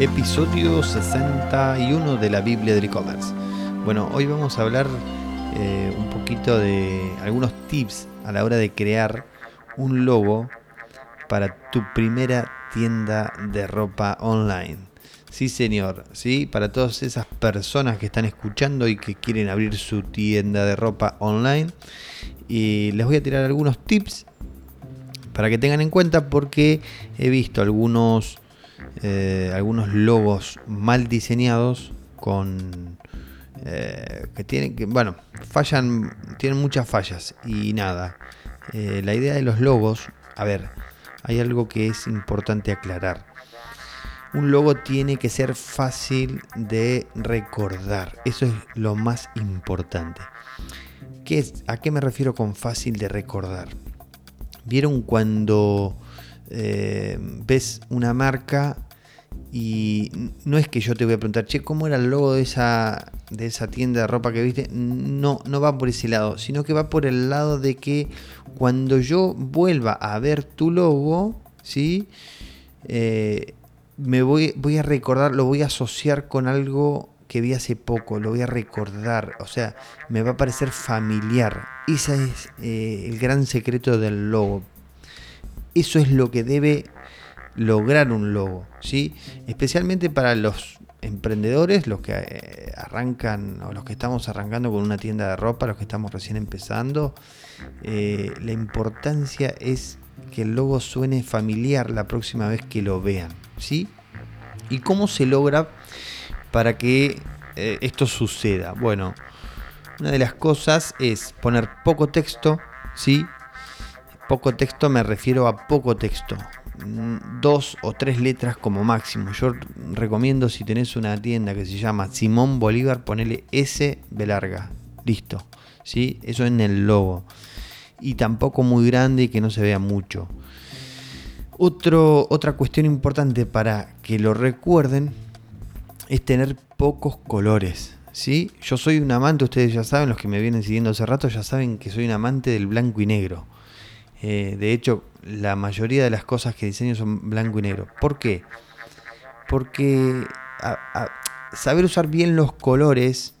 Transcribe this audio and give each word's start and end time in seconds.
episodio 0.00 0.82
61 0.82 2.16
de 2.16 2.28
la 2.28 2.40
Biblia 2.40 2.74
del 2.74 2.84
e-commerce. 2.84 3.32
Bueno, 3.84 4.10
hoy 4.12 4.26
vamos 4.26 4.58
a 4.58 4.62
hablar 4.62 4.88
eh, 5.56 5.94
un 5.96 6.10
poquito 6.10 6.58
de 6.58 7.12
algunos 7.22 7.52
tips 7.68 8.08
a 8.24 8.32
la 8.32 8.42
hora 8.42 8.56
de 8.56 8.72
crear 8.72 9.24
un 9.76 10.04
logo 10.04 10.48
para 11.28 11.70
tu 11.70 11.84
primera 11.94 12.50
tienda 12.72 13.32
de 13.52 13.68
ropa 13.68 14.18
online. 14.20 14.78
Sí, 15.30 15.48
señor, 15.48 16.04
sí, 16.12 16.46
para 16.46 16.72
todas 16.72 17.04
esas 17.04 17.26
personas 17.26 17.96
que 17.98 18.06
están 18.06 18.24
escuchando 18.24 18.88
y 18.88 18.96
que 18.96 19.14
quieren 19.14 19.48
abrir 19.48 19.76
su 19.76 20.02
tienda 20.02 20.64
de 20.64 20.74
ropa 20.74 21.14
online. 21.20 21.68
Y 22.48 22.90
les 22.92 23.06
voy 23.06 23.16
a 23.16 23.22
tirar 23.22 23.44
algunos 23.44 23.78
tips 23.78 24.26
para 25.32 25.50
que 25.50 25.58
tengan 25.58 25.80
en 25.80 25.90
cuenta 25.90 26.30
porque 26.30 26.80
he 27.16 27.28
visto 27.30 27.62
algunos 27.62 28.38
eh, 29.02 29.52
algunos 29.54 29.88
logos 29.88 30.58
mal 30.66 31.08
diseñados 31.08 31.92
con 32.16 32.98
eh, 33.64 34.26
que 34.34 34.44
tienen 34.44 34.74
que 34.74 34.86
bueno 34.86 35.16
fallan 35.48 36.16
tienen 36.38 36.60
muchas 36.60 36.88
fallas 36.88 37.34
y 37.44 37.72
nada. 37.72 38.16
Eh, 38.72 39.02
la 39.04 39.14
idea 39.14 39.34
de 39.34 39.42
los 39.42 39.60
logos 39.60 40.08
a 40.36 40.44
ver 40.44 40.70
hay 41.22 41.40
algo 41.40 41.68
que 41.68 41.88
es 41.88 42.06
importante 42.06 42.72
aclarar. 42.72 43.26
Un 44.32 44.50
logo 44.50 44.74
tiene 44.74 45.16
que 45.16 45.28
ser 45.28 45.54
fácil 45.54 46.42
de 46.56 47.06
recordar. 47.14 48.18
Eso 48.24 48.46
es 48.46 48.52
lo 48.74 48.96
más 48.96 49.30
importante. 49.36 50.22
¿Qué 51.24 51.44
¿a 51.68 51.76
qué 51.76 51.90
me 51.90 52.00
refiero 52.00 52.34
con 52.34 52.56
fácil 52.56 52.96
de 52.96 53.08
recordar? 53.08 53.68
vieron 54.64 55.02
cuando 55.02 55.96
ves 57.46 57.80
una 57.88 58.14
marca 58.14 58.76
y 59.56 60.10
no 60.44 60.58
es 60.58 60.66
que 60.66 60.80
yo 60.80 60.96
te 60.96 61.04
voy 61.04 61.14
a 61.14 61.18
preguntar, 61.18 61.46
che, 61.46 61.62
¿cómo 61.62 61.86
era 61.86 61.94
el 61.94 62.10
logo 62.10 62.34
de 62.34 62.42
esa, 62.42 63.12
de 63.30 63.46
esa 63.46 63.68
tienda 63.68 64.00
de 64.00 64.06
ropa 64.08 64.32
que 64.32 64.42
viste? 64.42 64.68
No, 64.72 65.38
no 65.46 65.60
va 65.60 65.78
por 65.78 65.88
ese 65.88 66.08
lado, 66.08 66.38
sino 66.38 66.64
que 66.64 66.72
va 66.72 66.90
por 66.90 67.06
el 67.06 67.30
lado 67.30 67.60
de 67.60 67.76
que 67.76 68.08
cuando 68.58 68.98
yo 68.98 69.32
vuelva 69.32 69.92
a 69.92 70.18
ver 70.18 70.42
tu 70.42 70.72
logo, 70.72 71.40
¿sí? 71.62 72.08
Eh, 72.88 73.54
me 73.96 74.22
voy, 74.22 74.54
voy 74.56 74.78
a 74.78 74.82
recordar, 74.82 75.36
lo 75.36 75.44
voy 75.44 75.62
a 75.62 75.66
asociar 75.66 76.26
con 76.26 76.48
algo 76.48 77.14
que 77.28 77.40
vi 77.40 77.54
hace 77.54 77.76
poco, 77.76 78.18
lo 78.18 78.30
voy 78.30 78.42
a 78.42 78.46
recordar, 78.46 79.34
o 79.38 79.46
sea, 79.46 79.76
me 80.08 80.22
va 80.22 80.32
a 80.32 80.36
parecer 80.36 80.70
familiar. 80.70 81.64
Ese 81.86 82.24
es 82.24 82.48
eh, 82.60 83.06
el 83.08 83.20
gran 83.20 83.46
secreto 83.46 83.98
del 83.98 84.32
logo. 84.32 84.64
Eso 85.74 85.98
es 85.98 86.10
lo 86.10 86.30
que 86.30 86.44
debe 86.44 86.84
lograr 87.56 88.12
un 88.12 88.34
logo, 88.34 88.66
¿sí? 88.80 89.14
Especialmente 89.46 90.10
para 90.10 90.34
los 90.34 90.78
emprendedores, 91.00 91.86
los 91.86 92.00
que 92.00 92.12
eh, 92.14 92.72
arrancan 92.76 93.62
o 93.62 93.72
los 93.72 93.84
que 93.84 93.92
estamos 93.92 94.28
arrancando 94.28 94.70
con 94.70 94.82
una 94.82 94.96
tienda 94.96 95.28
de 95.28 95.36
ropa, 95.36 95.66
los 95.66 95.76
que 95.76 95.84
estamos 95.84 96.12
recién 96.12 96.36
empezando, 96.36 97.14
eh, 97.82 98.32
la 98.40 98.52
importancia 98.52 99.54
es 99.60 99.98
que 100.30 100.42
el 100.42 100.54
logo 100.54 100.80
suene 100.80 101.22
familiar 101.22 101.90
la 101.90 102.08
próxima 102.08 102.48
vez 102.48 102.62
que 102.62 102.82
lo 102.82 103.00
vean, 103.00 103.30
¿sí? 103.58 103.88
¿Y 104.70 104.78
cómo 104.78 105.06
se 105.06 105.26
logra 105.26 105.68
para 106.50 106.78
que 106.78 107.20
eh, 107.56 107.78
esto 107.82 108.06
suceda? 108.06 108.72
Bueno, 108.72 109.14
una 110.00 110.10
de 110.10 110.18
las 110.18 110.34
cosas 110.34 110.94
es 110.98 111.34
poner 111.40 111.68
poco 111.84 112.08
texto, 112.08 112.58
¿sí? 112.94 113.26
Poco 114.28 114.54
texto 114.54 114.88
me 114.88 115.02
refiero 115.02 115.46
a 115.46 115.66
poco 115.66 115.96
texto. 115.96 116.36
Mm, 116.84 117.40
dos 117.40 117.76
o 117.82 117.92
tres 117.92 118.20
letras 118.20 118.56
como 118.56 118.82
máximo. 118.84 119.32
Yo 119.32 119.52
recomiendo 119.92 120.48
si 120.48 120.64
tenés 120.64 120.96
una 120.96 121.20
tienda 121.20 121.54
que 121.54 121.66
se 121.66 121.78
llama 121.78 122.08
Simón 122.10 122.58
Bolívar, 122.58 123.04
ponele 123.04 123.44
S 123.52 123.98
de 124.10 124.26
larga. 124.26 124.70
Listo. 125.04 125.44
¿sí? 125.84 126.18
Eso 126.22 126.44
en 126.46 126.60
el 126.60 126.86
logo. 126.86 127.24
Y 128.00 128.14
tampoco 128.14 128.62
muy 128.62 128.86
grande 128.86 129.24
y 129.24 129.28
que 129.28 129.40
no 129.40 129.50
se 129.50 129.62
vea 129.62 129.78
mucho. 129.78 130.28
Otra 131.56 132.52
cuestión 132.54 132.84
importante 132.84 133.46
para 133.46 133.94
que 134.02 134.18
lo 134.18 134.34
recuerden 134.34 135.12
es 136.08 136.24
tener 136.24 136.56
pocos 136.76 137.16
colores. 137.16 137.96
¿sí? 138.12 138.50
Yo 138.60 138.76
soy 138.76 138.98
un 138.98 139.12
amante, 139.12 139.44
ustedes 139.44 139.72
ya 139.72 139.84
saben, 139.84 140.08
los 140.08 140.18
que 140.18 140.28
me 140.28 140.40
vienen 140.40 140.62
siguiendo 140.62 140.90
hace 140.90 141.06
rato 141.06 141.28
ya 141.28 141.42
saben 141.42 141.78
que 141.78 141.90
soy 141.90 142.06
un 142.06 142.10
amante 142.10 142.50
del 142.50 142.66
blanco 142.66 143.00
y 143.00 143.06
negro. 143.06 143.46
Eh, 144.26 144.56
de 144.58 144.72
hecho, 144.72 145.04
la 145.22 145.54
mayoría 145.54 146.02
de 146.02 146.08
las 146.08 146.24
cosas 146.24 146.54
que 146.54 146.64
diseño 146.64 146.94
son 146.94 147.28
blanco 147.28 147.58
y 147.58 147.62
negro. 147.62 147.88
¿Por 148.00 148.18
qué? 148.18 148.42
Porque 149.50 150.24
saber 151.52 151.84
usar 151.84 152.06
bien 152.06 152.34
los 152.34 152.54
colores 152.54 153.34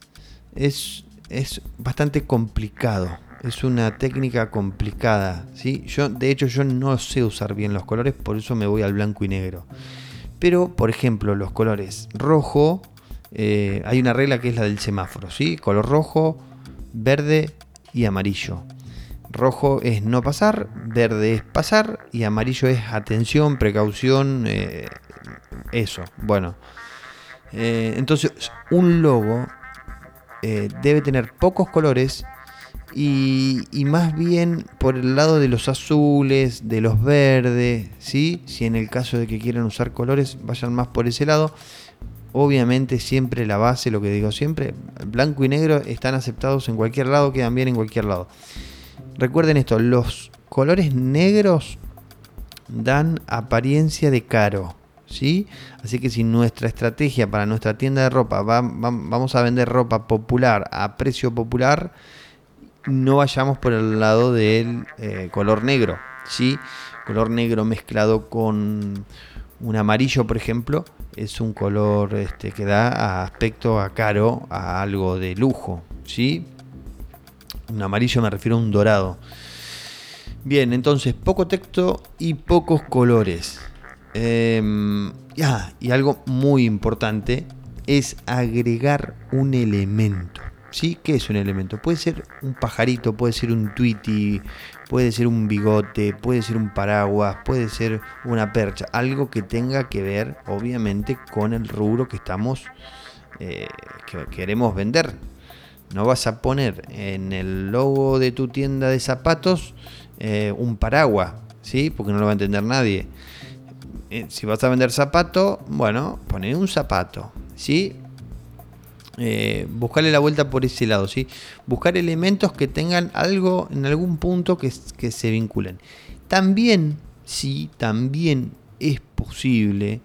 es, 0.54 1.06
es 1.30 1.62
bastante 1.78 2.24
complicado. 2.24 3.16
Es 3.42 3.64
una 3.64 3.96
técnica 3.96 4.50
complicada. 4.50 5.46
¿sí? 5.54 5.84
Yo, 5.86 6.10
de 6.10 6.30
hecho, 6.30 6.48
yo 6.48 6.64
no 6.64 6.98
sé 6.98 7.24
usar 7.24 7.54
bien 7.54 7.72
los 7.72 7.86
colores, 7.86 8.12
por 8.12 8.36
eso 8.36 8.54
me 8.54 8.66
voy 8.66 8.82
al 8.82 8.92
blanco 8.92 9.24
y 9.24 9.28
negro. 9.28 9.64
Pero, 10.38 10.76
por 10.76 10.90
ejemplo, 10.90 11.34
los 11.34 11.50
colores 11.50 12.10
rojo, 12.12 12.82
eh, 13.32 13.82
hay 13.86 14.00
una 14.00 14.12
regla 14.12 14.38
que 14.38 14.50
es 14.50 14.56
la 14.56 14.64
del 14.64 14.78
semáforo, 14.78 15.30
¿sí? 15.30 15.56
Color 15.56 15.88
rojo, 15.88 16.36
verde 16.92 17.52
y 17.94 18.04
amarillo. 18.04 18.64
Rojo 19.34 19.80
es 19.82 20.02
no 20.02 20.22
pasar, 20.22 20.68
verde 20.74 21.34
es 21.34 21.42
pasar 21.42 22.06
y 22.12 22.22
amarillo 22.22 22.68
es 22.68 22.80
atención, 22.90 23.58
precaución, 23.58 24.44
eh, 24.46 24.86
eso. 25.72 26.02
Bueno, 26.22 26.54
eh, 27.52 27.94
entonces 27.96 28.32
un 28.70 29.02
logo 29.02 29.46
eh, 30.42 30.68
debe 30.82 31.00
tener 31.00 31.32
pocos 31.32 31.68
colores 31.68 32.24
y, 32.94 33.84
más 33.86 34.14
bien 34.14 34.66
por 34.78 34.96
el 34.96 35.16
lado 35.16 35.40
de 35.40 35.48
los 35.48 35.68
azules, 35.68 36.68
de 36.68 36.80
los 36.80 37.02
verdes, 37.02 37.90
¿sí? 37.98 38.42
si 38.46 38.66
en 38.66 38.76
el 38.76 38.88
caso 38.88 39.18
de 39.18 39.26
que 39.26 39.40
quieran 39.40 39.64
usar 39.64 39.92
colores, 39.92 40.38
vayan 40.44 40.72
más 40.74 40.88
por 40.88 41.08
ese 41.08 41.26
lado. 41.26 41.52
Obviamente 42.32 43.00
siempre 43.00 43.46
la 43.46 43.56
base, 43.56 43.90
lo 43.90 44.00
que 44.00 44.10
digo 44.10 44.30
siempre, 44.30 44.74
blanco 45.06 45.44
y 45.44 45.48
negro 45.48 45.78
están 45.78 46.14
aceptados 46.14 46.68
en 46.68 46.76
cualquier 46.76 47.08
lado, 47.08 47.32
quedan 47.32 47.54
bien 47.54 47.68
en 47.68 47.74
cualquier 47.74 48.04
lado. 48.04 48.28
Recuerden 49.16 49.56
esto, 49.56 49.78
los 49.78 50.30
colores 50.48 50.94
negros 50.94 51.78
dan 52.68 53.20
apariencia 53.26 54.10
de 54.10 54.24
caro. 54.24 54.74
¿sí? 55.06 55.46
Así 55.82 55.98
que 55.98 56.10
si 56.10 56.24
nuestra 56.24 56.68
estrategia 56.68 57.30
para 57.30 57.46
nuestra 57.46 57.78
tienda 57.78 58.02
de 58.02 58.10
ropa 58.10 58.42
vamos 58.42 59.34
a 59.34 59.42
vender 59.42 59.68
ropa 59.68 60.08
popular 60.08 60.68
a 60.72 60.96
precio 60.96 61.34
popular, 61.34 61.92
no 62.86 63.16
vayamos 63.16 63.58
por 63.58 63.72
el 63.72 64.00
lado 64.00 64.32
del 64.32 64.86
eh, 64.98 65.28
color 65.30 65.62
negro. 65.62 65.98
¿sí? 66.26 66.58
Color 67.06 67.30
negro 67.30 67.64
mezclado 67.64 68.28
con 68.28 69.04
un 69.60 69.76
amarillo, 69.76 70.26
por 70.26 70.36
ejemplo, 70.36 70.84
es 71.16 71.40
un 71.40 71.52
color 71.52 72.14
este, 72.14 72.50
que 72.50 72.64
da 72.64 73.22
aspecto 73.22 73.80
a 73.80 73.90
caro, 73.90 74.46
a 74.50 74.82
algo 74.82 75.18
de 75.18 75.34
lujo. 75.36 75.82
¿sí? 76.04 76.46
Un 77.68 77.82
amarillo 77.82 78.22
me 78.22 78.30
refiero 78.30 78.56
a 78.56 78.60
un 78.60 78.70
dorado. 78.70 79.18
Bien, 80.44 80.72
entonces 80.72 81.14
poco 81.14 81.46
texto 81.46 82.02
y 82.18 82.34
pocos 82.34 82.82
colores. 82.82 83.60
Em, 84.12 85.12
y 85.80 85.90
algo 85.90 86.22
muy 86.26 86.64
importante 86.64 87.46
es 87.86 88.16
agregar 88.26 89.14
un 89.32 89.54
elemento. 89.54 90.40
¿Sí? 90.70 90.98
¿Qué 91.02 91.14
es 91.14 91.30
un 91.30 91.36
elemento? 91.36 91.80
Puede 91.80 91.96
ser 91.96 92.24
un 92.42 92.54
pajarito, 92.54 93.16
puede 93.16 93.32
ser 93.32 93.52
un 93.52 93.72
tweety, 93.76 94.42
puede 94.88 95.12
ser 95.12 95.28
un 95.28 95.46
bigote, 95.46 96.12
puede 96.12 96.42
ser 96.42 96.56
un 96.56 96.74
paraguas, 96.74 97.36
puede 97.44 97.68
ser 97.68 98.00
una 98.24 98.52
percha. 98.52 98.86
Algo 98.92 99.30
que 99.30 99.42
tenga 99.42 99.88
que 99.88 100.02
ver, 100.02 100.36
obviamente, 100.46 101.16
con 101.32 101.52
el 101.52 101.68
rubro 101.68 102.08
que 102.08 102.16
estamos, 102.16 102.64
eh, 103.38 103.68
que 104.10 104.26
queremos 104.26 104.74
vender. 104.74 105.14
No 105.92 106.04
vas 106.04 106.26
a 106.26 106.40
poner 106.40 106.82
en 106.90 107.32
el 107.32 107.70
logo 107.70 108.18
de 108.18 108.32
tu 108.32 108.48
tienda 108.48 108.88
de 108.88 109.00
zapatos 109.00 109.74
eh, 110.18 110.52
un 110.56 110.76
paraguas, 110.76 111.34
¿sí? 111.62 111.90
Porque 111.90 112.12
no 112.12 112.18
lo 112.18 112.24
va 112.24 112.30
a 112.30 112.34
entender 112.34 112.62
nadie. 112.62 113.06
Eh, 114.10 114.26
si 114.28 114.46
vas 114.46 114.62
a 114.62 114.68
vender 114.68 114.90
zapato, 114.92 115.60
bueno, 115.68 116.18
poné 116.28 116.54
un 116.54 116.68
zapato, 116.68 117.32
¿sí? 117.56 117.96
Eh, 119.18 119.66
buscarle 119.70 120.10
la 120.10 120.18
vuelta 120.18 120.50
por 120.50 120.64
ese 120.64 120.86
lado, 120.86 121.06
¿sí? 121.06 121.28
Buscar 121.66 121.96
elementos 121.96 122.52
que 122.52 122.66
tengan 122.68 123.10
algo 123.14 123.68
en 123.70 123.86
algún 123.86 124.16
punto 124.18 124.58
que, 124.58 124.72
que 124.96 125.10
se 125.10 125.30
vinculen. 125.30 125.78
También, 126.28 126.96
sí, 127.24 127.70
también 127.76 128.52
es 128.80 129.00
posible 129.00 130.00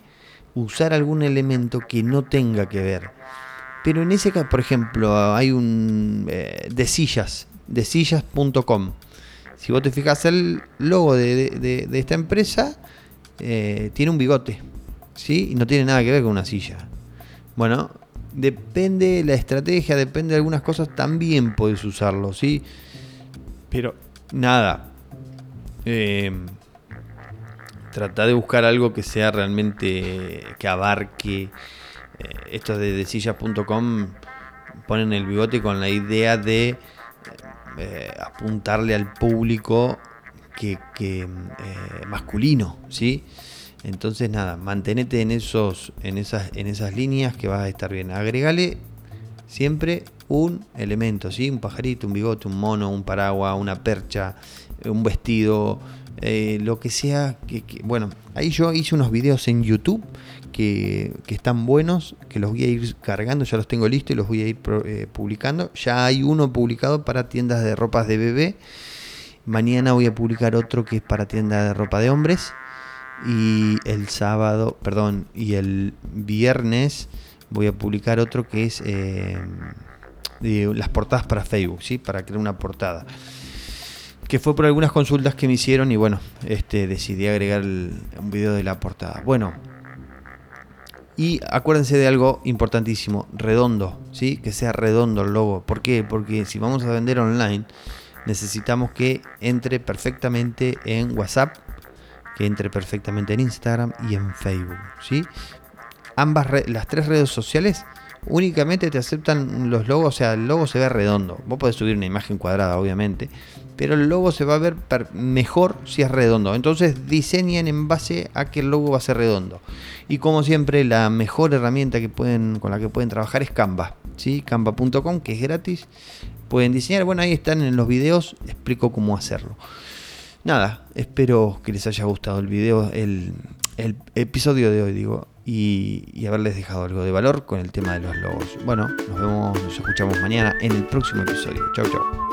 usar 0.53 0.93
algún 0.93 1.23
elemento 1.23 1.79
que 1.87 2.03
no 2.03 2.23
tenga 2.23 2.67
que 2.67 2.81
ver. 2.81 3.11
Pero 3.83 4.01
en 4.01 4.11
ese 4.11 4.31
caso, 4.31 4.49
por 4.49 4.59
ejemplo, 4.59 5.33
hay 5.35 5.51
un 5.51 6.27
eh, 6.29 6.67
de 6.71 6.85
sillas, 6.85 7.47
de 7.67 7.85
sillas.com. 7.85 8.91
Si 9.55 9.71
vos 9.71 9.81
te 9.81 9.91
fijas 9.91 10.25
el 10.25 10.61
logo 10.77 11.15
de, 11.15 11.87
esta 11.91 12.15
empresa, 12.15 12.77
eh, 13.39 13.91
tiene 13.93 14.11
un 14.11 14.17
bigote. 14.17 14.59
¿sí? 15.15 15.49
Y 15.51 15.55
no 15.55 15.67
tiene 15.67 15.85
nada 15.85 16.01
que 16.01 16.11
ver 16.11 16.23
con 16.23 16.31
una 16.31 16.45
silla. 16.45 16.77
Bueno, 17.55 17.91
depende 18.33 19.17
de 19.17 19.23
la 19.25 19.33
estrategia, 19.33 19.95
depende 19.95 20.31
de 20.31 20.37
algunas 20.37 20.61
cosas, 20.61 20.95
también 20.95 21.55
puedes 21.55 21.83
usarlo, 21.83 22.31
¿sí? 22.31 22.63
Pero 23.69 23.95
nada. 24.31 24.91
Eh, 25.85 26.31
trata 27.91 28.25
de 28.25 28.33
buscar 28.33 28.63
algo 28.63 28.93
que 28.93 29.03
sea 29.03 29.31
realmente 29.31 30.43
que 30.57 30.67
abarque. 30.67 31.49
Eh, 32.19 32.33
estos 32.51 32.77
de, 32.77 32.91
de 32.91 33.05
sillas.com 33.05 34.07
ponen 34.87 35.13
el 35.13 35.25
bigote 35.25 35.61
con 35.61 35.79
la 35.79 35.89
idea 35.89 36.37
de 36.37 36.77
eh, 37.77 38.11
apuntarle 38.19 38.93
al 38.93 39.13
público 39.13 39.97
que, 40.55 40.77
eh, 40.99 41.27
masculino, 42.07 42.77
¿sí? 42.89 43.23
Entonces 43.83 44.29
nada, 44.29 44.57
mantenete 44.57 45.21
en 45.21 45.31
esos, 45.31 45.93
en 46.03 46.17
esas, 46.17 46.51
en 46.55 46.67
esas 46.67 46.93
líneas 46.93 47.37
que 47.37 47.47
vas 47.47 47.61
a 47.61 47.69
estar 47.69 47.93
bien. 47.93 48.11
Agregale 48.11 48.77
siempre 49.47 50.03
un 50.27 50.65
elemento, 50.75 51.31
¿sí? 51.31 51.49
Un 51.49 51.59
pajarito, 51.59 52.07
un 52.07 52.13
bigote, 52.13 52.49
un 52.49 52.59
mono, 52.59 52.89
un 52.89 53.03
paraguas, 53.03 53.57
una 53.57 53.81
percha, 53.81 54.35
un 54.83 55.01
vestido, 55.03 55.79
lo 56.21 56.79
que 56.81 56.89
sea. 56.89 57.37
Que, 57.47 57.63
bueno, 57.85 58.09
ahí 58.35 58.49
yo 58.49 58.73
hice 58.73 58.95
unos 58.95 59.11
videos 59.11 59.47
en 59.47 59.63
YouTube 59.63 60.03
que, 60.59 61.13
están 61.35 61.65
buenos, 61.65 62.17
que 62.27 62.37
los 62.37 62.51
voy 62.51 62.65
a 62.65 62.67
ir 62.67 62.95
cargando, 62.97 63.45
ya 63.45 63.55
los 63.55 63.65
tengo 63.65 63.87
listos 63.87 64.11
y 64.11 64.15
los 64.15 64.27
voy 64.27 64.41
a 64.41 64.47
ir 64.47 64.57
eh, 64.83 65.07
publicando. 65.09 65.71
Ya 65.73 66.05
hay 66.05 66.21
uno 66.21 66.51
publicado 66.51 67.05
para 67.05 67.29
tiendas 67.29 67.63
de 67.63 67.77
ropas 67.77 68.09
de 68.09 68.17
bebé. 68.17 68.57
Mañana 69.45 69.93
voy 69.93 70.07
a 70.07 70.13
publicar 70.13 70.57
otro 70.57 70.83
que 70.83 70.97
es 70.97 71.01
para 71.01 71.29
tiendas 71.29 71.63
de 71.63 71.73
ropa 71.73 72.01
de 72.01 72.09
hombres. 72.09 72.53
Y 73.25 73.77
el 73.85 74.09
sábado, 74.09 74.77
perdón, 74.81 75.27
y 75.33 75.53
el 75.53 75.93
viernes 76.13 77.07
voy 77.49 77.67
a 77.67 77.71
publicar 77.71 78.19
otro 78.19 78.45
que 78.45 78.65
es 78.65 78.83
eh, 78.85 79.37
las 80.41 80.89
portadas 80.89 81.25
para 81.25 81.45
Facebook, 81.45 81.83
¿sí? 81.83 81.97
Para 81.97 82.25
crear 82.25 82.37
una 82.37 82.57
portada 82.57 83.05
que 84.27 84.39
fue 84.39 84.55
por 84.55 84.67
algunas 84.67 84.91
consultas 84.91 85.33
que 85.33 85.47
me 85.47 85.53
hicieron 85.53 85.91
y 85.91 85.95
bueno, 85.95 86.19
este, 86.45 86.85
decidí 86.85 87.27
agregar 87.27 87.61
un 87.63 88.29
video 88.29 88.53
de 88.53 88.63
la 88.63 88.79
portada. 88.79 89.23
Bueno, 89.25 89.53
y 91.19 91.41
acuérdense 91.49 91.97
de 91.97 92.07
algo 92.07 92.39
importantísimo, 92.45 93.27
redondo, 93.33 93.99
¿sí? 94.13 94.37
Que 94.37 94.53
sea 94.53 94.71
redondo 94.71 95.23
el 95.23 95.33
logo. 95.33 95.63
¿Por 95.65 95.81
qué? 95.81 96.01
Porque 96.01 96.45
si 96.45 96.59
vamos 96.59 96.85
a 96.85 96.91
vender 96.91 97.19
online, 97.19 97.65
necesitamos 98.25 98.91
que 98.91 99.21
entre 99.41 99.81
perfectamente 99.81 100.77
en 100.85 101.17
WhatsApp, 101.17 101.57
que 102.37 102.45
entre 102.45 102.69
perfectamente 102.69 103.33
en 103.33 103.41
Instagram 103.41 103.91
y 104.09 104.15
en 104.15 104.33
Facebook, 104.33 104.77
¿sí? 105.01 105.25
Ambas, 106.15 106.47
las 106.69 106.87
tres 106.87 107.07
redes 107.07 107.29
sociales 107.29 107.83
únicamente 108.29 108.89
te 108.89 108.97
aceptan 108.97 109.69
los 109.69 109.87
logos, 109.87 110.15
o 110.15 110.17
sea, 110.17 110.33
el 110.33 110.47
logo 110.47 110.67
se 110.67 110.79
ve 110.79 110.87
redondo. 110.87 111.37
Vos 111.45 111.59
podés 111.59 111.75
subir 111.75 111.97
una 111.97 112.05
imagen 112.05 112.37
cuadrada, 112.37 112.79
obviamente, 112.79 113.29
pero 113.75 113.95
el 113.95 114.07
logo 114.07 114.31
se 114.31 114.45
va 114.45 114.55
a 114.55 114.59
ver 114.59 114.75
mejor 115.13 115.75
si 115.85 116.01
es 116.01 116.11
redondo. 116.11 116.55
Entonces 116.55 117.07
diseñen 117.07 117.67
en 117.67 117.87
base 117.87 118.29
a 118.33 118.45
que 118.45 118.61
el 118.61 118.69
logo 118.69 118.91
va 118.91 118.97
a 118.97 119.01
ser 119.01 119.17
redondo. 119.17 119.61
Y 120.07 120.19
como 120.19 120.43
siempre, 120.43 120.83
la 120.83 121.09
mejor 121.09 121.53
herramienta 121.53 121.99
que 121.99 122.09
pueden, 122.09 122.59
con 122.59 122.71
la 122.71 122.79
que 122.79 122.89
pueden 122.89 123.09
trabajar 123.09 123.41
es 123.41 123.51
Canva, 123.51 123.95
¿sí? 124.17 124.41
Canva.com, 124.41 125.19
que 125.21 125.33
es 125.33 125.41
gratis. 125.41 125.87
Pueden 126.47 126.71
diseñar, 126.71 127.03
bueno, 127.03 127.21
ahí 127.21 127.31
están 127.31 127.61
en 127.61 127.75
los 127.75 127.87
videos, 127.87 128.35
explico 128.45 128.91
cómo 128.91 129.15
hacerlo. 129.15 129.55
Nada, 130.43 130.85
espero 130.95 131.59
que 131.63 131.73
les 131.73 131.85
haya 131.85 132.05
gustado 132.05 132.39
el 132.39 132.47
video, 132.47 132.89
el, 132.91 133.33
el 133.77 133.95
episodio 134.15 134.71
de 134.71 134.83
hoy, 134.83 134.93
digo 134.93 135.27
y, 135.49 136.27
haberles 136.27 136.55
dejado 136.55 136.83
algo 136.83 137.03
de 137.03 137.11
valor 137.11 137.45
con 137.45 137.59
el 137.59 137.71
tema 137.71 137.93
de 137.93 138.01
los 138.01 138.15
logos. 138.17 138.45
Bueno, 138.65 138.87
nos 138.87 139.19
vemos, 139.19 139.63
nos 139.63 139.73
escuchamos 139.73 140.19
mañana 140.21 140.55
en 140.61 140.71
el 140.73 140.85
próximo 140.85 141.23
episodio. 141.23 141.71
Chau, 141.73 141.85
chau. 141.89 142.28